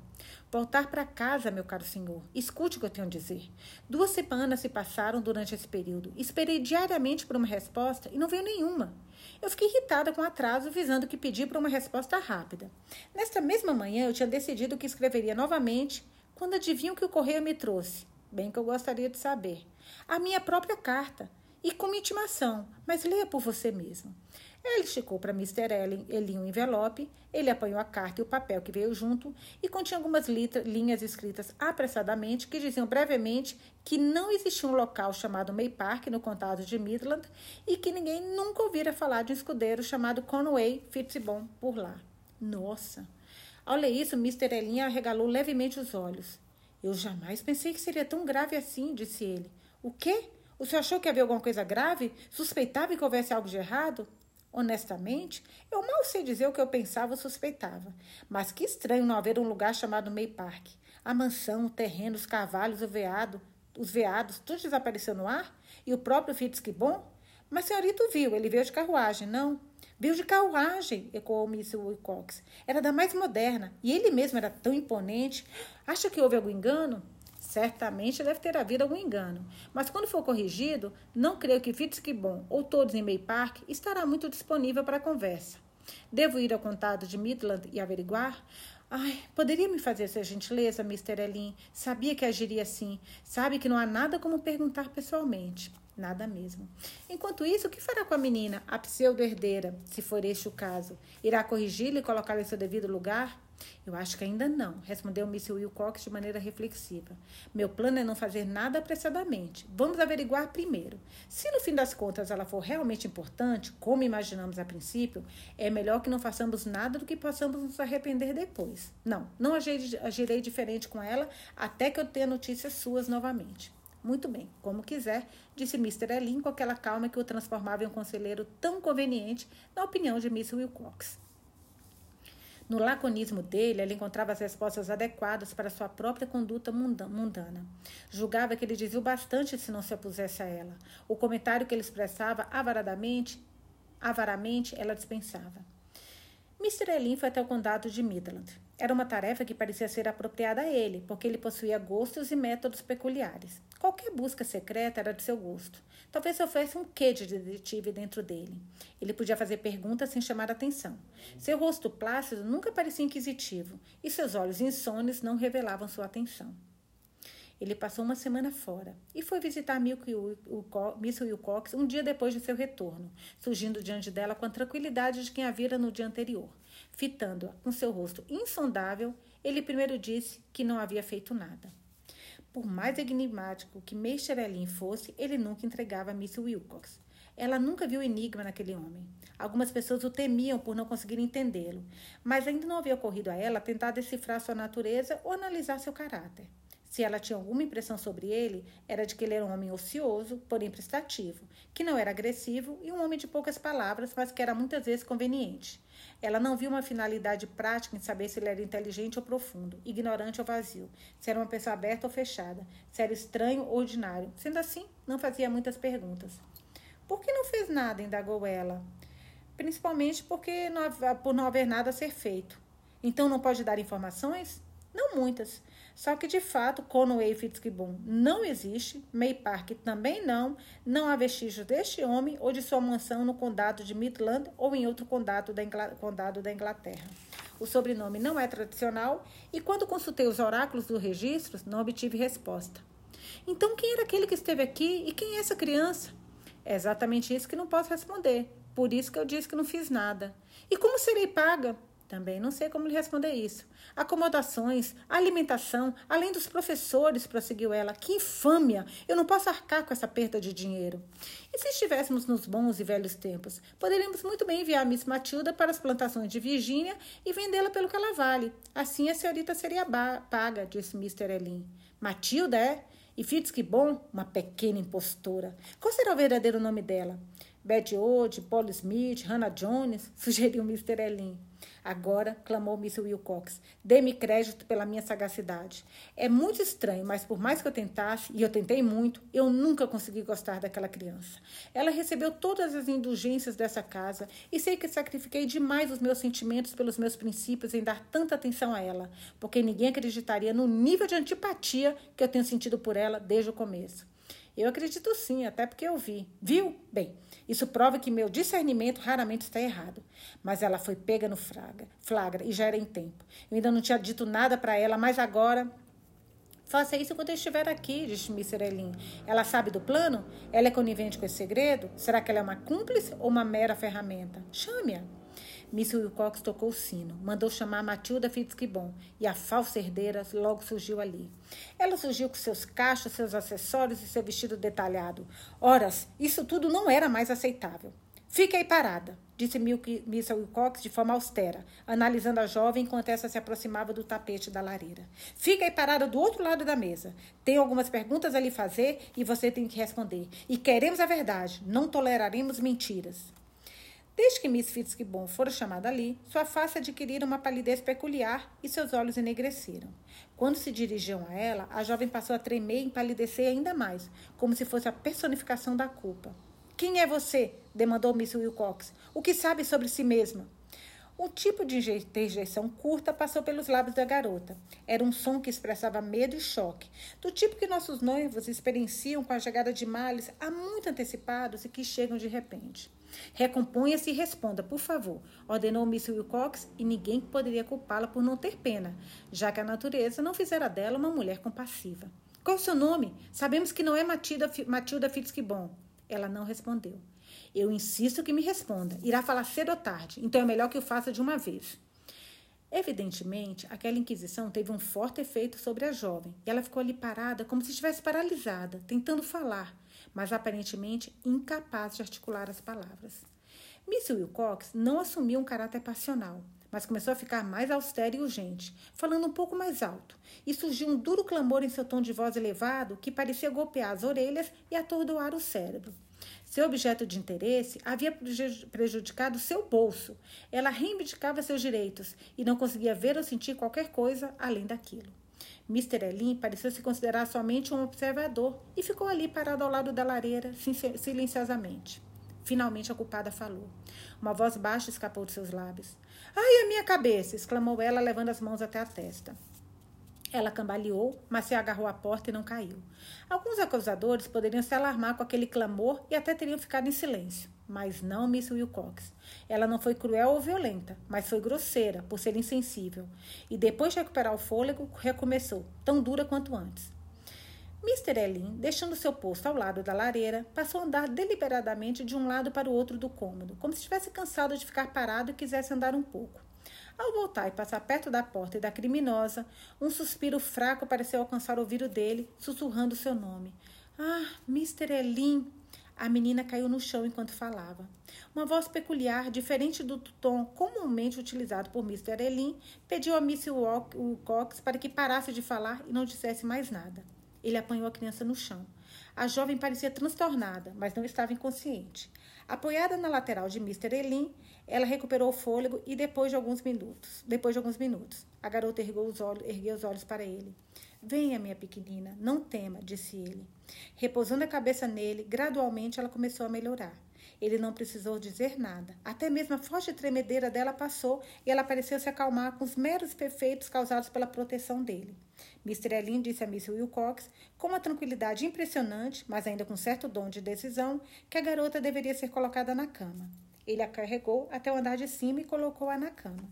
[0.51, 2.23] Voltar para casa, meu caro senhor.
[2.33, 3.51] Escute o que eu tenho a dizer.
[3.87, 6.11] Duas semanas se passaram durante esse período.
[6.17, 8.91] Esperei diariamente por uma resposta e não veio nenhuma.
[9.39, 12.71] Eu fiquei irritada com o atraso, visando que pedi por uma resposta rápida.
[13.13, 17.53] Nesta mesma manhã, eu tinha decidido que escreveria novamente quando adivinham que o correio me
[17.53, 18.07] trouxe.
[18.31, 19.67] Bem que eu gostaria de saber.
[20.07, 21.29] A minha própria carta.
[21.63, 24.15] E com intimação, mas leia por você mesmo.
[24.63, 25.73] Ela esticou para Mr.
[25.73, 29.69] Ellen, Elin um envelope, ele apanhou a carta e o papel que veio junto e
[29.69, 35.69] continha algumas linhas escritas apressadamente que diziam brevemente que não existia um local chamado May
[35.69, 37.27] Park no condado de Midland
[37.67, 41.99] e que ninguém nunca ouvira falar de um escudeiro chamado Conway Fitzbon por lá.
[42.39, 43.07] Nossa!
[43.65, 44.53] Ao ler isso, Mr.
[44.53, 46.39] Elin arregalou levemente os olhos.
[46.81, 49.51] Eu jamais pensei que seria tão grave assim, disse ele.
[49.83, 50.23] O quê?
[50.57, 52.11] O senhor achou que havia alguma coisa grave?
[52.31, 54.07] Suspeitava que houvesse algo de errado?
[54.51, 57.93] Honestamente, eu mal sei dizer o que eu pensava ou suspeitava.
[58.27, 60.67] Mas que estranho não haver um lugar chamado May Park.
[61.05, 63.41] A mansão, o terreno, os cavalos, o veado,
[63.77, 65.55] os veados, tudo desapareceu no ar?
[65.85, 67.03] E o próprio Fitzgibbon?
[67.49, 69.59] Mas senhorito viu, ele veio de carruagem, não?
[69.99, 72.43] Veio de carruagem, ecoou Miss Wilcox.
[72.65, 75.45] Era da mais moderna, e ele mesmo era tão imponente.
[75.85, 77.01] Acha que houve algum engano?
[77.39, 82.63] Certamente deve ter havido algum engano, mas quando for corrigido, não creio que Fitzgibbon ou
[82.63, 85.57] todos em May Park estará muito disponível para a conversa.
[86.11, 88.43] Devo ir ao contato de Midland e averiguar?
[88.91, 91.21] Ai, poderia me fazer essa gentileza, Mr.
[91.21, 91.55] Elin?
[91.71, 92.99] Sabia que agiria assim.
[93.23, 95.71] Sabe que não há nada como perguntar pessoalmente.
[95.95, 96.67] Nada mesmo.
[97.09, 100.97] Enquanto isso, o que fará com a menina, a pseudo-herdeira, se for este o caso?
[101.23, 103.39] Irá corrigi-la e colocá-la em seu devido lugar?
[103.85, 107.17] Eu acho que ainda não, respondeu Miss Wilcox de maneira reflexiva.
[107.53, 109.67] Meu plano é não fazer nada apressadamente.
[109.75, 110.99] Vamos averiguar primeiro.
[111.27, 115.25] Se no fim das contas ela for realmente importante, como imaginamos a princípio,
[115.57, 118.91] é melhor que não façamos nada do que possamos nos arrepender depois.
[119.03, 123.73] Não, não agirei diferente com ela até que eu tenha notícias suas novamente.
[124.01, 126.13] Muito bem, como quiser, disse Mr.
[126.13, 130.29] Elin com aquela calma que o transformava em um conselheiro tão conveniente na opinião de
[130.29, 131.19] Miss Wilcox.
[132.69, 137.65] No laconismo dele, ela encontrava as respostas adequadas para sua própria conduta mundana.
[138.11, 140.77] Julgava que ele dizia bastante se não se opusesse a ela.
[141.07, 143.43] O comentário que ele expressava avaradamente,
[143.99, 145.65] avaramente, ela dispensava.
[146.59, 146.91] Mr.
[146.91, 148.61] Elin foi até o condado de Midland.
[148.79, 152.81] Era uma tarefa que parecia ser apropriada a ele, porque ele possuía gostos e métodos
[152.81, 153.61] peculiares.
[153.77, 155.83] Qualquer busca secreta era de seu gosto.
[156.09, 158.55] Talvez houvesse um quê de detetive dentro dele.
[159.01, 160.97] Ele podia fazer perguntas sem chamar atenção.
[161.37, 166.55] Seu rosto plácido nunca parecia inquisitivo, e seus olhos insones não revelavam sua atenção.
[167.59, 172.55] Ele passou uma semana fora e foi visitar Miss Wilcox um dia depois de seu
[172.55, 176.49] retorno, surgindo diante dela com a tranquilidade de quem a vira no dia anterior.
[176.93, 181.71] Fitando-a com seu rosto insondável, ele primeiro disse que não havia feito nada.
[182.53, 186.99] Por mais enigmático que Meisterelin fosse, ele nunca entregava a Miss Wilcox.
[187.37, 189.05] Ela nunca viu enigma naquele homem.
[189.37, 191.85] Algumas pessoas o temiam por não conseguir entendê-lo,
[192.23, 196.47] mas ainda não havia ocorrido a ela tentar decifrar sua natureza ou analisar seu caráter.
[196.89, 200.41] Se ela tinha alguma impressão sobre ele, era de que ele era um homem ocioso,
[200.49, 204.55] porém prestativo, que não era agressivo e um homem de poucas palavras, mas que era
[204.55, 205.79] muitas vezes conveniente.
[206.19, 210.41] Ela não viu uma finalidade prática em saber se ele era inteligente ou profundo, ignorante
[210.41, 214.33] ou vazio, se era uma pessoa aberta ou fechada, se era estranho ou ordinário.
[214.35, 216.39] Sendo assim, não fazia muitas perguntas.
[217.07, 218.01] Por que não fez nada?
[218.01, 218.83] indagou ela.
[219.55, 222.59] Principalmente porque não, por não haver nada a ser feito.
[223.03, 224.59] Então não pode dar informações?
[224.93, 225.61] Não muitas.
[225.99, 231.67] Só que, de fato, Conway Fitzgibbon não existe, May Park também não, não há vestígios
[231.67, 235.61] deste homem ou de sua mansão no condado de Midland ou em outro condado da,
[235.61, 237.05] Ingl condado da Inglaterra.
[237.59, 242.79] O sobrenome não é tradicional e, quando consultei os oráculos dos registros, não obtive resposta.
[243.45, 246.11] Então, quem era aquele que esteve aqui e quem é essa criança?
[246.63, 248.49] É exatamente isso que não posso responder.
[248.73, 250.33] Por isso que eu disse que não fiz nada.
[250.71, 251.75] E como serei paga?
[252.09, 253.67] Também não sei como lhe responder isso.
[253.95, 257.93] Acomodações, alimentação, além dos professores, prosseguiu ela.
[257.93, 258.83] Que infâmia!
[259.07, 260.99] Eu não posso arcar com essa perda de dinheiro.
[261.53, 265.69] E se estivéssemos nos bons e velhos tempos, poderíamos muito bem enviar Miss Matilda para
[265.69, 268.51] as plantações de Virgínia e vendê-la pelo que ela vale.
[268.73, 269.85] Assim a senhorita seria
[270.31, 271.31] paga, disse Mr.
[271.31, 271.63] Elin.
[272.01, 272.85] Matilda é?
[273.15, 275.55] E Fitzgibbon, uma pequena impostora.
[275.79, 277.19] Qual será o verdadeiro nome dela?
[277.63, 280.99] Betty Ode, Paul Smith, Hannah Jones, sugeriu Mr.
[280.99, 281.48] Elin.
[281.83, 285.85] Agora, clamou Miss Wilcox, dê-me crédito pela minha sagacidade.
[286.15, 289.87] É muito estranho, mas por mais que eu tentasse, e eu tentei muito, eu nunca
[289.87, 291.39] consegui gostar daquela criança.
[291.73, 296.73] Ela recebeu todas as indulgências dessa casa e sei que sacrifiquei demais os meus sentimentos
[296.73, 301.15] pelos meus princípios em dar tanta atenção a ela, porque ninguém acreditaria no nível de
[301.15, 304.08] antipatia que eu tenho sentido por ela desde o começo.
[304.59, 306.27] Eu acredito sim, até porque eu vi.
[306.41, 306.75] Viu?
[306.91, 307.15] Bem,
[307.47, 310.03] isso prova que meu discernimento raramente está errado.
[310.43, 313.23] Mas ela foi pega no flagra, flagra e já era em tempo.
[313.49, 315.71] Eu ainda não tinha dito nada para ela, mas agora
[316.65, 318.91] Faça isso quando eu estiver aqui, disse Miss Elin.
[319.25, 320.23] Ela sabe do plano?
[320.51, 321.89] Ela é conivente com esse segredo?
[321.95, 324.43] Será que ela é uma cúmplice ou uma mera ferramenta?
[324.51, 325.01] Chame-a.
[325.71, 330.99] Miss Wilcox tocou o sino, mandou chamar Matilda Fitzgibbon e a falsa herdeira logo surgiu
[330.99, 331.31] ali.
[331.77, 335.27] Ela surgiu com seus cachos, seus acessórios e seu vestido detalhado.
[335.59, 337.93] Horas, isso tudo não era mais aceitável.
[338.31, 343.39] Fique aí parada, disse Miss Wilcox de forma austera, analisando a jovem enquanto essa se
[343.39, 345.09] aproximava do tapete da lareira.
[345.35, 347.15] Fique aí parada do outro lado da mesa.
[347.43, 350.27] Tenho algumas perguntas a lhe fazer e você tem que responder.
[350.47, 353.33] E queremos a verdade, não toleraremos mentiras.
[354.21, 358.91] Desde que Miss Fitzgibbon fora chamada ali, sua face adquiriu uma palidez peculiar e seus
[358.91, 359.87] olhos enegreceram.
[360.35, 364.53] Quando se dirigiam a ela, a jovem passou a tremer e empalidecer ainda mais, como
[364.53, 366.35] se fosse a personificação da culpa.
[366.75, 367.53] Quem é você?
[367.73, 368.91] demandou Miss Wilcox.
[369.13, 370.45] O que sabe sobre si mesma?
[371.17, 374.57] Um tipo de interjeição curta passou pelos lábios da garota.
[374.85, 379.31] Era um som que expressava medo e choque, do tipo que nossos noivos experienciam com
[379.31, 382.91] a chegada de males há muito antecipados e que chegam de repente.
[383.33, 388.57] Recomponha-se e responda, por favor, ordenou Miss Wilcox, e ninguém poderia culpá-la por não ter
[388.57, 388.95] pena,
[389.31, 392.11] já que a natureza não fizera dela uma mulher compassiva.
[392.43, 393.13] Qual o seu nome?
[393.31, 395.69] Sabemos que não é Matilda, Matilda Fitzgibbon.
[396.07, 396.99] Ela não respondeu.
[397.53, 398.97] Eu insisto que me responda.
[399.03, 401.77] Irá falar cedo ou tarde, então é melhor que eu faça de uma vez.
[402.71, 407.43] Evidentemente, aquela inquisição teve um forte efeito sobre a jovem, e ela ficou ali parada
[407.43, 409.75] como se estivesse paralisada, tentando falar,
[410.13, 413.21] mas aparentemente incapaz de articular as palavras.
[413.87, 418.75] Miss Wilcox não assumiu um caráter passional, mas começou a ficar mais austera e urgente,
[418.93, 422.35] falando um pouco mais alto, e surgiu um duro clamor em seu tom de voz
[422.35, 425.93] elevado que parecia golpear as orelhas e atordoar o cérebro.
[426.45, 428.11] Seu objeto de interesse havia
[428.71, 430.17] prejudicado seu bolso.
[430.51, 435.11] Ela reivindicava seus direitos e não conseguia ver ou sentir qualquer coisa além daquilo.
[435.69, 436.03] Mr.
[436.03, 440.51] Elin pareceu se considerar somente um observador e ficou ali parado ao lado da lareira,
[440.97, 442.01] silenciosamente.
[442.43, 443.69] Finalmente a culpada falou.
[444.19, 445.95] Uma voz baixa escapou de seus lábios.
[446.35, 447.35] Ai, a minha cabeça!
[447.35, 449.37] exclamou ela, levando as mãos até a testa.
[450.33, 452.77] Ela cambaleou, mas se agarrou à porta e não caiu.
[453.29, 457.49] Alguns acusadores poderiam se alarmar com aquele clamor e até teriam ficado em silêncio.
[457.69, 459.13] Mas não Miss Wilcox.
[459.47, 463.07] Ela não foi cruel ou violenta, mas foi grosseira, por ser insensível.
[463.47, 466.91] E depois de recuperar o fôlego, recomeçou, tão dura quanto antes.
[467.83, 468.19] Mr.
[468.19, 472.51] Elin, deixando seu posto ao lado da lareira, passou a andar deliberadamente de um lado
[472.51, 475.93] para o outro do cômodo, como se estivesse cansado de ficar parado e quisesse andar
[475.93, 476.41] um pouco.
[476.97, 479.45] Ao voltar e passar perto da porta e da criminosa,
[479.79, 483.53] um suspiro fraco pareceu alcançar o ouvido dele, sussurrando seu nome.
[483.97, 484.91] Ah, Mr.
[484.91, 485.58] Elin!
[485.99, 487.85] A menina caiu no chão enquanto falava.
[488.33, 492.23] Uma voz peculiar, diferente do tom comumente utilizado por Mr.
[492.23, 492.57] Elin,
[492.87, 497.03] pediu a Miss Wilcox para que parasse de falar e não dissesse mais nada.
[497.43, 498.65] Ele apanhou a criança no chão.
[499.13, 502.09] A jovem parecia transtornada, mas não estava inconsciente.
[502.47, 503.93] Apoiada na lateral de Mr.
[503.93, 504.33] Elin,
[504.65, 508.81] ela recuperou o fôlego e depois de alguns minutos, depois de alguns minutos, a garota
[508.81, 510.55] ergueu os olhos, ergueu os olhos para ele.
[511.01, 513.47] Venha, minha pequenina, não tema, disse ele.
[513.95, 516.93] Repousando a cabeça nele, gradualmente ela começou a melhorar.
[517.41, 518.97] Ele não precisou dizer nada.
[519.03, 523.13] Até mesmo a forte tremedeira dela passou e ela pareceu se acalmar com os meros
[523.13, 525.15] perfeitos causados pela proteção dele.
[525.65, 525.95] Mr.
[525.95, 530.41] Elin disse a Miss Wilcox, com uma tranquilidade impressionante, mas ainda com certo dom de
[530.41, 533.29] decisão, que a garota deveria ser colocada na cama.
[533.65, 536.43] Ele a carregou até o andar de cima e colocou-a na cama.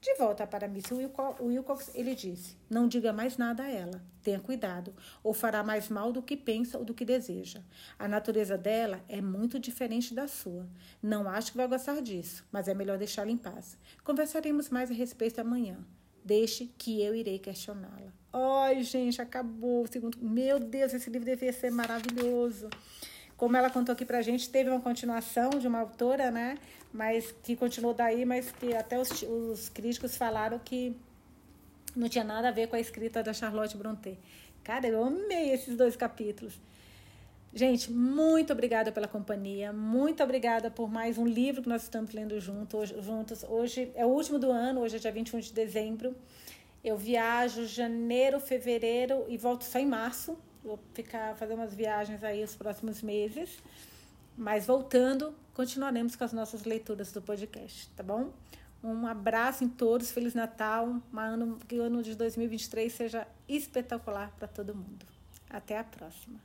[0.00, 4.02] De volta para Miss Wilcox, ele disse: Não diga mais nada a ela.
[4.22, 7.60] Tenha cuidado, ou fará mais mal do que pensa ou do que deseja.
[7.98, 10.68] A natureza dela é muito diferente da sua.
[11.02, 13.78] Não acho que vai gostar disso, mas é melhor deixá-la em paz.
[14.04, 15.78] Conversaremos mais a respeito amanhã.
[16.24, 18.12] Deixe que eu irei questioná-la.
[18.32, 19.86] Ai, gente, acabou.
[19.86, 20.18] Segundo...
[20.20, 22.68] Meu Deus, esse livro devia ser maravilhoso.
[23.36, 26.56] Como ela contou aqui pra gente, teve uma continuação de uma autora, né?
[26.92, 30.96] Mas que continuou daí, mas que até os, os críticos falaram que
[31.94, 34.18] não tinha nada a ver com a escrita da Charlotte Brontë.
[34.64, 36.58] Cara, eu amei esses dois capítulos.
[37.54, 42.38] Gente, muito obrigada pela companhia, muito obrigada por mais um livro que nós estamos lendo
[42.38, 43.44] junto, hoje, juntos.
[43.44, 46.14] Hoje é o último do ano, hoje é dia 21 de dezembro.
[46.84, 50.36] Eu viajo janeiro, fevereiro e volto só em março.
[50.66, 53.62] Vou ficar fazer umas viagens aí os próximos meses.
[54.36, 58.32] Mas voltando, continuaremos com as nossas leituras do podcast, tá bom?
[58.82, 64.48] Um abraço em todos, Feliz Natal, ano, que o ano de 2023 seja espetacular para
[64.48, 65.06] todo mundo.
[65.48, 66.40] Até a próxima.